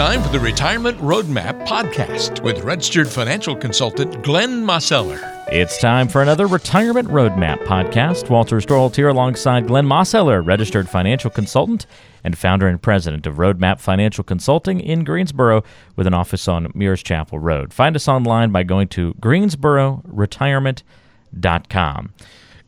[0.00, 5.20] time for the Retirement Roadmap podcast with registered financial consultant Glenn Mosseller.
[5.52, 8.30] It's time for another Retirement Roadmap podcast.
[8.30, 11.84] Walter Storholt here alongside Glenn Mosseller, registered financial consultant
[12.24, 15.64] and founder and president of Roadmap Financial Consulting in Greensboro
[15.96, 17.74] with an office on Muirs Chapel Road.
[17.74, 22.14] Find us online by going to greensbororetirement.com.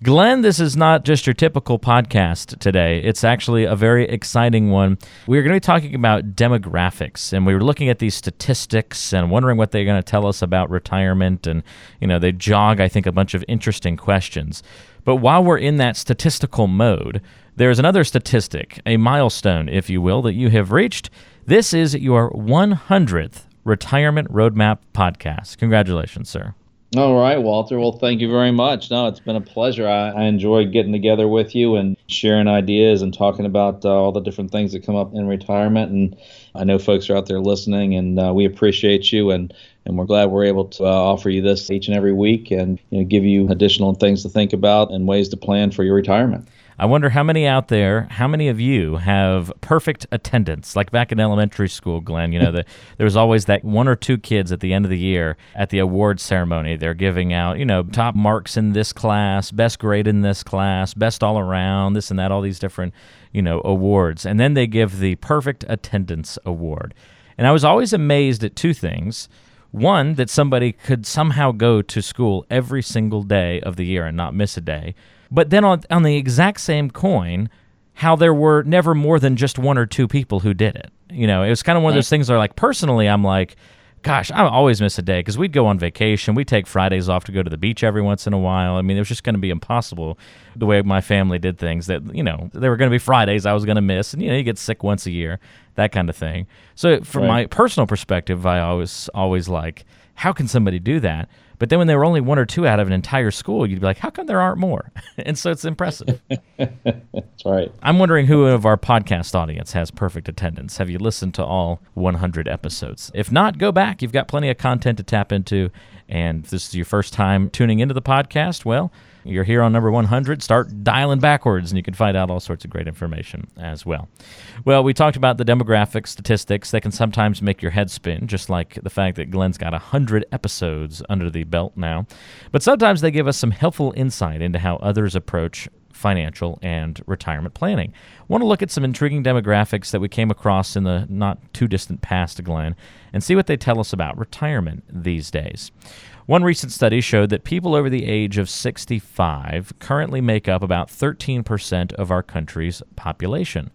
[0.02, 3.00] Glenn, this is not just your typical podcast today.
[3.04, 4.98] It's actually a very exciting one.
[5.28, 9.30] We're going to be talking about demographics, and we were looking at these statistics and
[9.30, 11.46] wondering what they're going to tell us about retirement.
[11.46, 11.62] And,
[12.00, 14.64] you know, they jog, I think, a bunch of interesting questions.
[15.04, 17.20] But while we're in that statistical mode,
[17.54, 21.10] there's another statistic, a milestone, if you will, that you have reached.
[21.46, 25.58] This is your 100th Retirement Roadmap podcast.
[25.58, 26.56] Congratulations, sir.
[26.94, 27.80] All right, Walter.
[27.80, 28.90] Well, thank you very much.
[28.90, 29.88] No, it's been a pleasure.
[29.88, 34.12] I, I enjoyed getting together with you and sharing ideas and talking about uh, all
[34.12, 35.90] the different things that come up in retirement.
[35.90, 36.16] And
[36.54, 39.30] I know folks are out there listening, and uh, we appreciate you.
[39.30, 39.54] And
[39.86, 42.78] and we're glad we're able to uh, offer you this each and every week and
[42.90, 45.94] you know, give you additional things to think about and ways to plan for your
[45.94, 46.46] retirement.
[46.78, 50.74] I wonder how many out there, how many of you have perfect attendance?
[50.74, 52.64] Like back in elementary school, Glenn, you know, the,
[52.96, 55.70] there was always that one or two kids at the end of the year at
[55.70, 56.76] the award ceremony.
[56.76, 60.94] They're giving out, you know, top marks in this class, best grade in this class,
[60.94, 62.94] best all around, this and that, all these different,
[63.32, 64.24] you know, awards.
[64.24, 66.94] And then they give the perfect attendance award.
[67.36, 69.28] And I was always amazed at two things.
[69.72, 74.16] One, that somebody could somehow go to school every single day of the year and
[74.16, 74.94] not miss a day.
[75.30, 77.48] But then on, on the exact same coin,
[77.94, 80.90] how there were never more than just one or two people who did it.
[81.10, 83.56] You know, it was kind of one of those things where, like, personally, I'm like,
[84.02, 86.34] gosh, I always miss a day because we'd go on vacation.
[86.34, 88.76] We'd take Fridays off to go to the beach every once in a while.
[88.76, 90.18] I mean, it was just going to be impossible
[90.56, 93.46] the way my family did things that, you know, there were going to be Fridays
[93.46, 94.12] I was going to miss.
[94.12, 95.38] And, you know, you get sick once a year,
[95.76, 96.46] that kind of thing.
[96.74, 97.28] So, from right.
[97.28, 99.84] my personal perspective, I always, always like,
[100.14, 101.28] how can somebody do that?
[101.58, 103.78] But then when there were only one or two out of an entire school, you'd
[103.78, 104.90] be like, how come there aren't more?
[105.18, 106.20] and so it's impressive.
[106.58, 107.70] That's right.
[107.82, 110.78] I'm wondering who of our podcast audience has perfect attendance.
[110.78, 113.12] Have you listened to all 100 episodes?
[113.14, 114.02] If not, go back.
[114.02, 115.70] You've got plenty of content to tap into.
[116.08, 118.90] And if this is your first time tuning into the podcast, well,
[119.24, 120.42] you're here on number 100.
[120.42, 124.08] Start dialing backwards, and you can find out all sorts of great information as well.
[124.64, 126.70] Well, we talked about the demographic statistics.
[126.70, 130.24] They can sometimes make your head spin, just like the fact that Glenn's got 100
[130.32, 132.06] episodes under the belt now.
[132.50, 137.54] But sometimes they give us some helpful insight into how others approach financial and retirement
[137.54, 137.92] planning.
[138.20, 141.38] I want to look at some intriguing demographics that we came across in the not
[141.52, 142.74] too distant past, Glenn,
[143.12, 145.70] and see what they tell us about retirement these days.
[146.26, 150.88] One recent study showed that people over the age of 65 currently make up about
[150.88, 153.70] 13% of our country's population.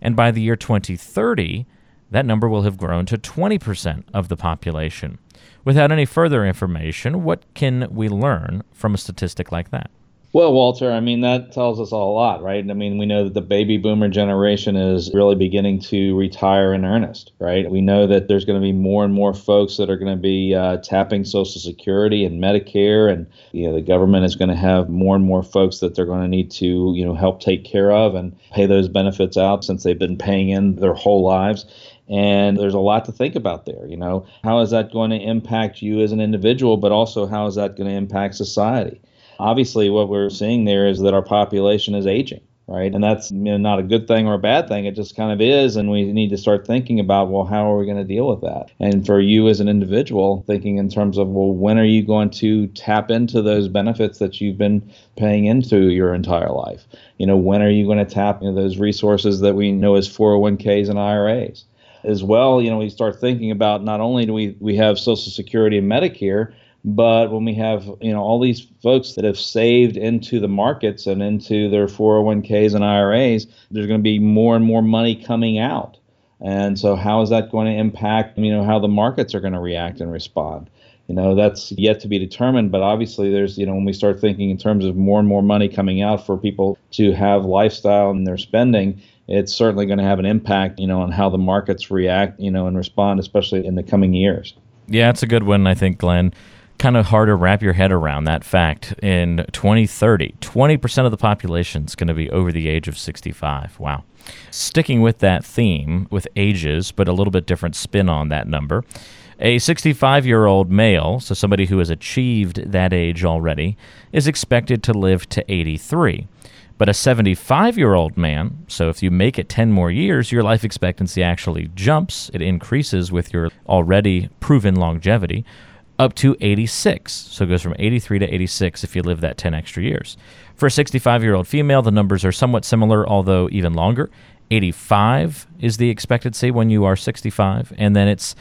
[0.00, 1.64] And by the year 2030,
[2.10, 5.18] that number will have grown to 20% of the population.
[5.64, 9.90] Without any further information, what can we learn from a statistic like that?
[10.34, 12.64] Well, Walter, I mean, that tells us a lot, right?
[12.70, 16.86] I mean, we know that the baby boomer generation is really beginning to retire in
[16.86, 17.70] earnest, right?
[17.70, 20.20] We know that there's going to be more and more folks that are going to
[20.20, 24.56] be uh, tapping Social Security and Medicare, and you know, the government is going to
[24.56, 27.62] have more and more folks that they're going to need to, you know, help take
[27.62, 31.66] care of and pay those benefits out since they've been paying in their whole lives.
[32.08, 33.86] And there's a lot to think about there.
[33.86, 37.46] You know, how is that going to impact you as an individual, but also how
[37.48, 39.02] is that going to impact society?
[39.42, 42.94] Obviously what we're seeing there is that our population is aging right?
[42.94, 44.86] And that's you know, not a good thing or a bad thing.
[44.86, 47.76] It just kind of is and we need to start thinking about well how are
[47.76, 48.70] we going to deal with that?
[48.80, 52.30] And for you as an individual thinking in terms of well when are you going
[52.30, 56.86] to tap into those benefits that you've been paying into your entire life?
[57.18, 60.08] You know when are you going to tap into those resources that we know as
[60.08, 61.64] 401ks and iras
[62.04, 65.30] as well you know we start thinking about not only do we we have social
[65.30, 66.52] security and medicare
[66.84, 71.06] but when we have you know all these folks that have saved into the markets
[71.06, 75.58] and into their 401ks and IRAs, there's going to be more and more money coming
[75.58, 75.98] out.
[76.40, 79.52] And so how is that going to impact you know how the markets are going
[79.52, 80.70] to react and respond?
[81.06, 84.20] You know that's yet to be determined, but obviously there's you know when we start
[84.20, 88.10] thinking in terms of more and more money coming out for people to have lifestyle
[88.10, 91.38] and their spending, it's certainly going to have an impact you know on how the
[91.38, 94.54] markets react you know and respond, especially in the coming years.
[94.88, 96.32] Yeah, it's a good one, I think, Glenn
[96.82, 98.92] kind of hard to wrap your head around that fact.
[99.04, 103.78] In 2030, 20% of the population is going to be over the age of 65.
[103.78, 104.02] Wow.
[104.50, 108.84] Sticking with that theme with ages, but a little bit different spin on that number.
[109.38, 113.76] A 65 year old male, so somebody who has achieved that age already,
[114.10, 116.26] is expected to live to 83.
[116.78, 120.42] But a 75 year old man, so if you make it 10 more years, your
[120.42, 122.28] life expectancy actually jumps.
[122.34, 125.44] It increases with your already proven longevity
[125.98, 127.12] up to 86.
[127.12, 130.16] So it goes from 83 to 86 if you live that 10 extra years.
[130.54, 134.10] For a 65 year old female, the numbers are somewhat similar, although even longer.
[134.50, 138.34] 85 is the expectancy when you are 65, and then it's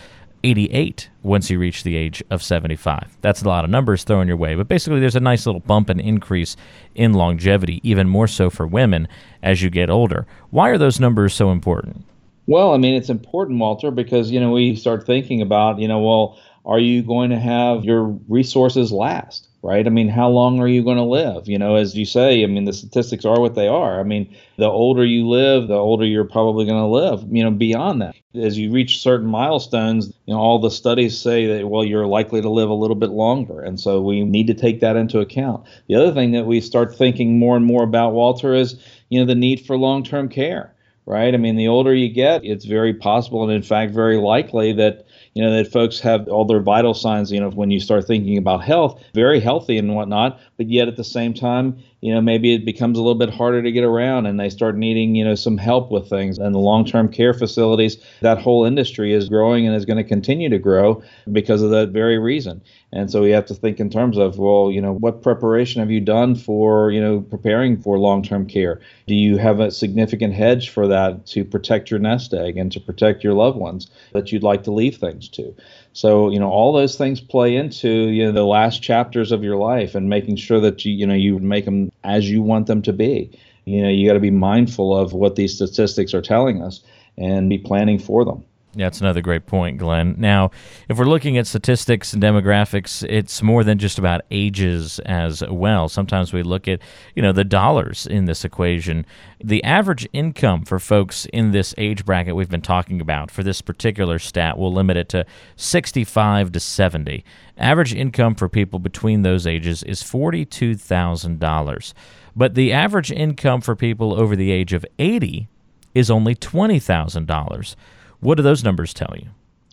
[0.44, 3.18] 88 once you reach the age of 75.
[3.22, 5.90] That's a lot of numbers thrown your way, but basically there's a nice little bump
[5.90, 6.58] and increase
[6.96, 9.08] in longevity, even more so for women
[9.42, 10.26] as you get older.
[10.50, 12.06] Why are those numbers so important?
[12.48, 16.00] Well, I mean, it's important, Walter, because, you know, we start thinking about, you know,
[16.00, 19.48] well, are you going to have your resources last?
[19.64, 19.86] right?
[19.86, 21.48] I mean, how long are you going to live?
[21.48, 24.00] You know, as you say, I mean, the statistics are what they are.
[24.00, 27.52] I mean, the older you live, the older you're probably going to live, you know,
[27.52, 28.16] beyond that.
[28.34, 32.42] As you reach certain milestones, you know, all the studies say that, well, you're likely
[32.42, 33.62] to live a little bit longer.
[33.62, 35.68] And so we need to take that into account.
[35.88, 39.26] The other thing that we start thinking more and more about, Walter, is, you know,
[39.26, 40.74] the need for long term care.
[41.08, 41.34] Right.
[41.34, 45.06] I mean, the older you get, it's very possible and, in fact, very likely that
[45.34, 48.38] you know, that folks have all their vital signs, you know, when you start thinking
[48.38, 52.54] about health, very healthy and whatnot, but yet at the same time, you know, maybe
[52.56, 55.36] it becomes a little bit harder to get around and they start needing, you know,
[55.36, 56.40] some help with things.
[56.40, 60.04] And the long term care facilities, that whole industry is growing and is going to
[60.04, 62.62] continue to grow because of that very reason.
[62.92, 65.92] And so we have to think in terms of, well, you know, what preparation have
[65.92, 68.82] you done for, you know, preparing for long term care?
[69.06, 72.80] Do you have a significant hedge for that to protect your nest egg and to
[72.80, 75.56] protect your loved ones that you'd like to leave things to?
[75.94, 79.58] So, you know, all those things play into, you know, the last chapters of your
[79.58, 82.82] life and making sure that you, you know, you make them as you want them
[82.84, 83.38] to be.
[83.66, 86.82] You know, you got to be mindful of what these statistics are telling us
[87.18, 88.44] and be planning for them.
[88.74, 90.16] Yeah, that's another great point, Glenn.
[90.18, 90.52] Now,
[90.88, 95.90] if we're looking at statistics and demographics, it's more than just about ages as well.
[95.90, 96.80] Sometimes we look at,
[97.14, 99.06] you know, the dollars in this equation.
[99.44, 103.60] The average income for folks in this age bracket we've been talking about for this
[103.62, 105.26] particular stat, we'll limit it to
[105.58, 107.26] 65 to 70.
[107.58, 111.94] Average income for people between those ages is $42,000.
[112.38, 115.50] But the average income for people over the age of 80
[115.94, 117.76] is only $20,000.
[118.22, 119.28] What do those numbers tell you?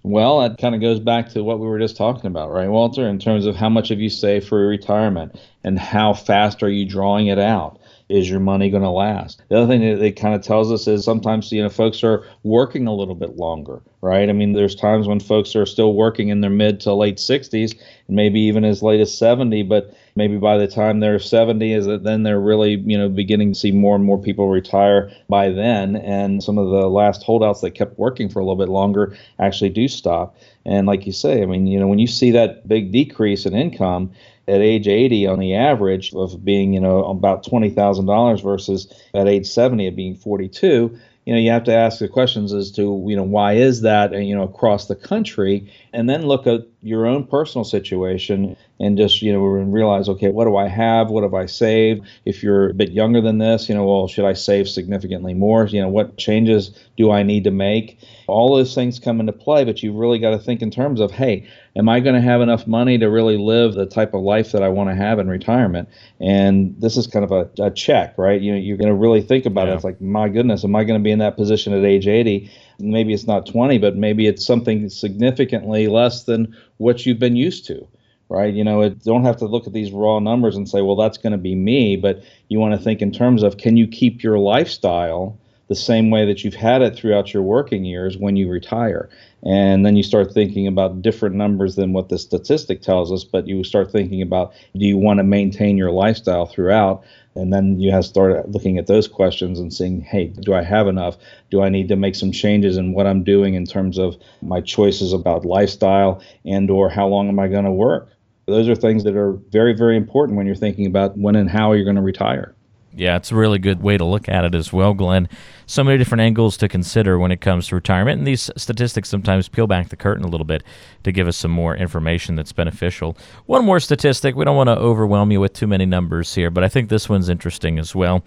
[0.05, 3.07] Well, that kind of goes back to what we were just talking about, right, Walter,
[3.07, 6.87] in terms of how much have you saved for retirement and how fast are you
[6.87, 7.79] drawing it out?
[8.09, 9.43] Is your money going to last?
[9.51, 12.25] The other thing that it kind of tells us is sometimes, you know, folks are
[12.43, 14.31] working a little bit longer, right?
[14.31, 17.73] I mean, there's times when folks are still working in their mid to late 60s,
[18.07, 21.87] and maybe even as late as 70, but maybe by the time they're 70 is
[21.87, 25.49] that then they're really you know beginning to see more and more people retire by
[25.49, 25.97] then.
[25.97, 29.71] And some of the last holdouts that kept working for a little bit longer actually
[29.71, 30.37] do stop.
[30.67, 33.55] And like you say i mean you know when you see that big decrease in
[33.55, 34.11] income
[34.49, 39.47] at age 80 on the average of being you know about $20,000 versus at age
[39.47, 43.15] 70 of being 42 you know you have to ask the questions as to you
[43.15, 45.71] know why is that and you know across the country?
[45.93, 50.47] And then look at your own personal situation and just you know realize okay what
[50.47, 51.11] do i have?
[51.11, 52.07] What have i saved?
[52.25, 55.67] If you're a bit younger than this you know well should i save significantly more?
[55.67, 57.99] You know what changes do i need to make?
[58.27, 61.11] All those things come into play but you've really got to think in terms of
[61.11, 61.47] hey
[61.79, 64.63] am i going to have enough money to really live the type of life that
[64.63, 65.89] i want to have in retirement
[66.21, 69.23] and this is kind of a, a check right you know you're going to really
[69.23, 69.73] think about yeah.
[69.73, 72.07] it it's like my goodness am i going to be in that position at age
[72.07, 77.37] 80 maybe it's not 20 but maybe it's something significantly less than what you've been
[77.37, 77.87] used to
[78.29, 78.53] right?
[78.53, 81.19] You know, it, don't have to look at these raw numbers and say, well, that's
[81.19, 84.23] going to be me, but you want to think in terms of can you keep
[84.23, 88.49] your lifestyle the same way that you've had it throughout your working years when you
[88.49, 89.09] retire?
[89.45, 93.47] And then you start thinking about different numbers than what the statistic tells us, but
[93.47, 97.05] you start thinking about do you want to maintain your lifestyle throughout?
[97.35, 100.63] And then you have to start looking at those questions and saying, hey, do I
[100.63, 101.17] have enough?
[101.51, 104.61] Do I need to make some changes in what I'm doing in terms of my
[104.61, 108.09] choices about lifestyle and or how long am I going to work?
[108.47, 111.73] Those are things that are very, very important when you're thinking about when and how
[111.73, 112.55] you're going to retire.
[112.95, 115.29] Yeah, it's a really good way to look at it as well, Glenn.
[115.67, 118.19] So many different angles to consider when it comes to retirement.
[118.19, 120.63] And these statistics sometimes peel back the curtain a little bit
[121.05, 123.17] to give us some more information that's beneficial.
[123.47, 124.35] One more statistic.
[124.35, 127.09] We don't want to overwhelm you with too many numbers here, but I think this
[127.09, 128.25] one's interesting as well.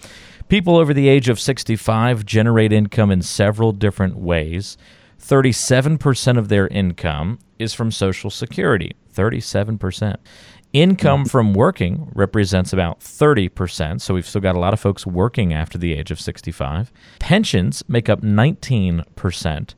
[0.47, 4.77] People over the age of 65 generate income in several different ways.
[5.19, 8.95] 37% of their income is from Social Security.
[9.13, 10.17] 37%.
[10.73, 15.53] Income from working represents about 30%, so we've still got a lot of folks working
[15.53, 16.93] after the age of 65.
[17.19, 19.73] Pensions make up 19%.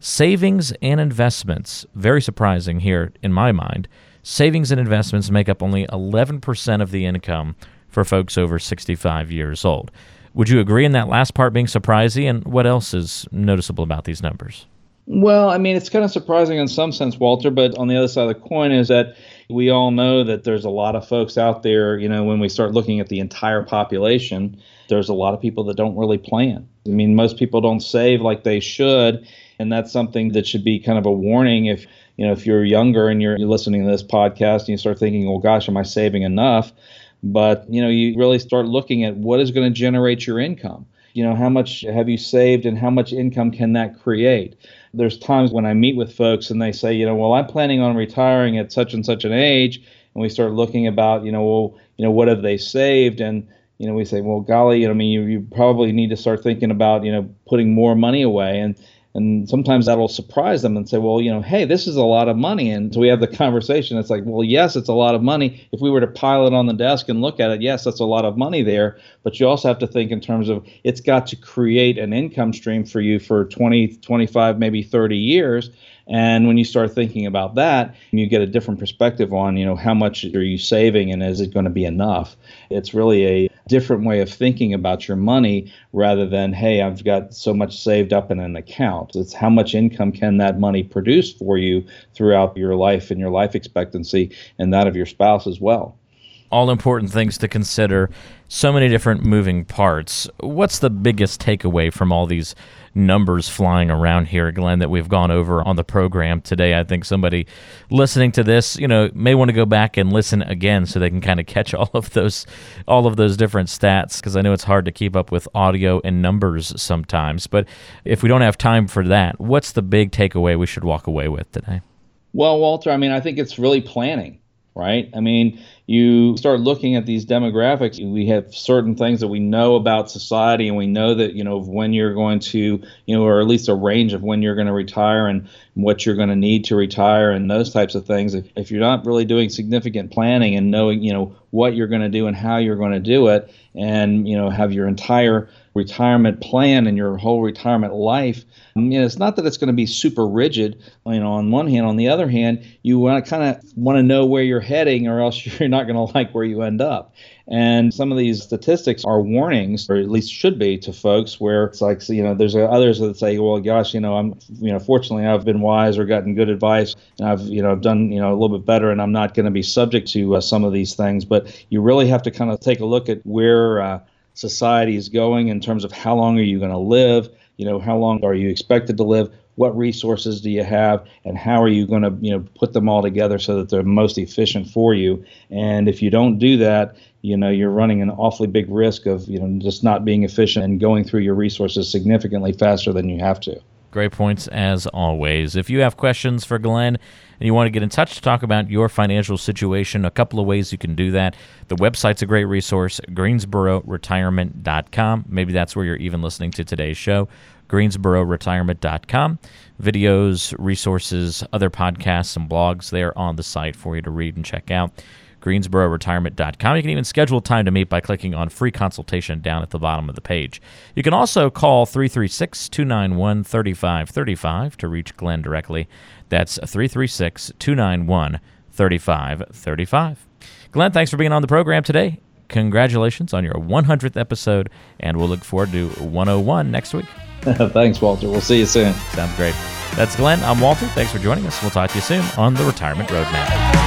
[0.00, 3.88] Savings and investments, very surprising here in my mind,
[4.22, 7.56] savings and investments make up only 11% of the income
[7.88, 9.90] for folks over 65 years old.
[10.34, 12.28] Would you agree in that last part being surprising?
[12.28, 14.66] And what else is noticeable about these numbers?
[15.06, 18.08] Well, I mean, it's kind of surprising in some sense, Walter, but on the other
[18.08, 19.16] side of the coin is that
[19.48, 22.48] we all know that there's a lot of folks out there, you know, when we
[22.48, 26.68] start looking at the entire population, there's a lot of people that don't really plan.
[26.86, 29.26] I mean, most people don't save like they should,
[29.58, 31.86] and that's something that should be kind of a warning if,
[32.16, 35.28] you know, if you're younger and you're, listening to this podcast and you start thinking,
[35.28, 36.72] "Well, gosh, am I saving enough?"
[37.22, 40.86] But, you know, you really start looking at what is going to generate your income.
[41.14, 44.56] You know, how much have you saved and how much income can that create?
[44.92, 47.80] There's times when I meet with folks and they say, you know, well, I'm planning
[47.80, 49.76] on retiring at such and such an age.
[50.14, 53.20] And we start looking about, you know, well, you know, what have they saved?
[53.20, 56.10] And, you know, we say, well, golly, you know, I mean, you, you probably need
[56.10, 58.58] to start thinking about, you know, putting more money away.
[58.58, 58.76] And
[59.14, 62.28] and sometimes that'll surprise them and say, well, you know, hey, this is a lot
[62.28, 62.70] of money.
[62.70, 63.96] And so we have the conversation.
[63.96, 65.68] It's like, well, yes, it's a lot of money.
[65.70, 68.00] If we were to pile it on the desk and look at it, yes, that's
[68.00, 68.98] a lot of money there.
[69.22, 72.52] But you also have to think in terms of it's got to create an income
[72.52, 75.70] stream for you for 20, 25, maybe 30 years.
[76.06, 79.76] And when you start thinking about that, you get a different perspective on, you know,
[79.76, 82.36] how much are you saving and is it going to be enough?
[82.70, 87.32] It's really a different way of thinking about your money rather than, hey, I've got
[87.32, 89.16] so much saved up in an account.
[89.16, 91.84] It's how much income can that money produce for you
[92.14, 95.96] throughout your life and your life expectancy and that of your spouse as well
[96.54, 98.08] all important things to consider.
[98.46, 100.28] So many different moving parts.
[100.38, 102.54] What's the biggest takeaway from all these
[102.94, 106.78] numbers flying around here, Glenn, that we've gone over on the program today?
[106.78, 107.48] I think somebody
[107.90, 111.10] listening to this, you know, may want to go back and listen again so they
[111.10, 112.46] can kind of catch all of those
[112.86, 116.00] all of those different stats because I know it's hard to keep up with audio
[116.04, 117.48] and numbers sometimes.
[117.48, 117.66] But
[118.04, 121.26] if we don't have time for that, what's the big takeaway we should walk away
[121.26, 121.80] with today?
[122.32, 124.38] Well, Walter, I mean, I think it's really planning
[124.74, 125.08] right?
[125.14, 129.76] I mean, you start looking at these demographics, we have certain things that we know
[129.76, 133.40] about society, and we know that, you know, when you're going to, you know, or
[133.40, 136.36] at least a range of when you're going to retire and what you're going to
[136.36, 138.32] need to retire and those types of things.
[138.32, 142.02] If, if you're not really doing significant planning and knowing, you know, what you're going
[142.02, 145.50] to do and how you're going to do it, and, you know, have your entire
[145.74, 148.44] retirement plan and your whole retirement life.
[148.76, 151.68] You know, it's not that it's going to be super rigid, you know, on one
[151.68, 151.86] hand.
[151.86, 155.08] On the other hand, you want to kind of want to know where you're heading
[155.08, 157.14] or else you're not going to like where you end up.
[157.46, 161.64] And some of these statistics are warnings, or at least should be, to folks where
[161.64, 164.78] it's like, you know, there's others that say, well, gosh, you know, I'm, you know,
[164.78, 168.20] fortunately I've been wise or gotten good advice and I've, you know, I've done, you
[168.20, 170.64] know, a little bit better and I'm not going to be subject to uh, some
[170.64, 171.24] of these things.
[171.24, 174.00] But you really have to kind of take a look at where, uh,
[174.34, 177.78] society is going in terms of how long are you going to live you know
[177.78, 181.68] how long are you expected to live what resources do you have and how are
[181.68, 184.94] you going to you know put them all together so that they're most efficient for
[184.94, 189.06] you and if you don't do that you know you're running an awfully big risk
[189.06, 193.08] of you know just not being efficient and going through your resources significantly faster than
[193.08, 193.60] you have to
[193.94, 195.54] Great points as always.
[195.54, 196.98] If you have questions for Glenn
[197.38, 200.40] and you want to get in touch to talk about your financial situation, a couple
[200.40, 201.36] of ways you can do that.
[201.68, 205.26] The website's a great resource, greensbororetirement.com.
[205.28, 207.28] Maybe that's where you're even listening to today's show,
[207.68, 209.38] greensbororetirement.com.
[209.82, 214.44] Videos, resources, other podcasts, and blogs there on the site for you to read and
[214.44, 214.92] check out
[215.44, 216.76] greensbororetirement.com.
[216.76, 219.78] You can even schedule time to meet by clicking on free consultation down at the
[219.78, 220.62] bottom of the page.
[220.94, 225.86] You can also call 336 291 3535 to reach Glenn directly.
[226.30, 228.40] That's 336 291
[228.70, 230.26] 3535.
[230.72, 232.20] Glenn, thanks for being on the program today.
[232.48, 237.06] Congratulations on your 100th episode, and we'll look forward to 101 next week.
[237.72, 238.28] Thanks, Walter.
[238.28, 238.94] We'll see you soon.
[239.12, 239.54] Sounds great.
[239.96, 240.42] That's Glenn.
[240.42, 240.86] I'm Walter.
[240.88, 241.60] Thanks for joining us.
[241.62, 243.83] We'll talk to you soon on the Retirement Roadmap.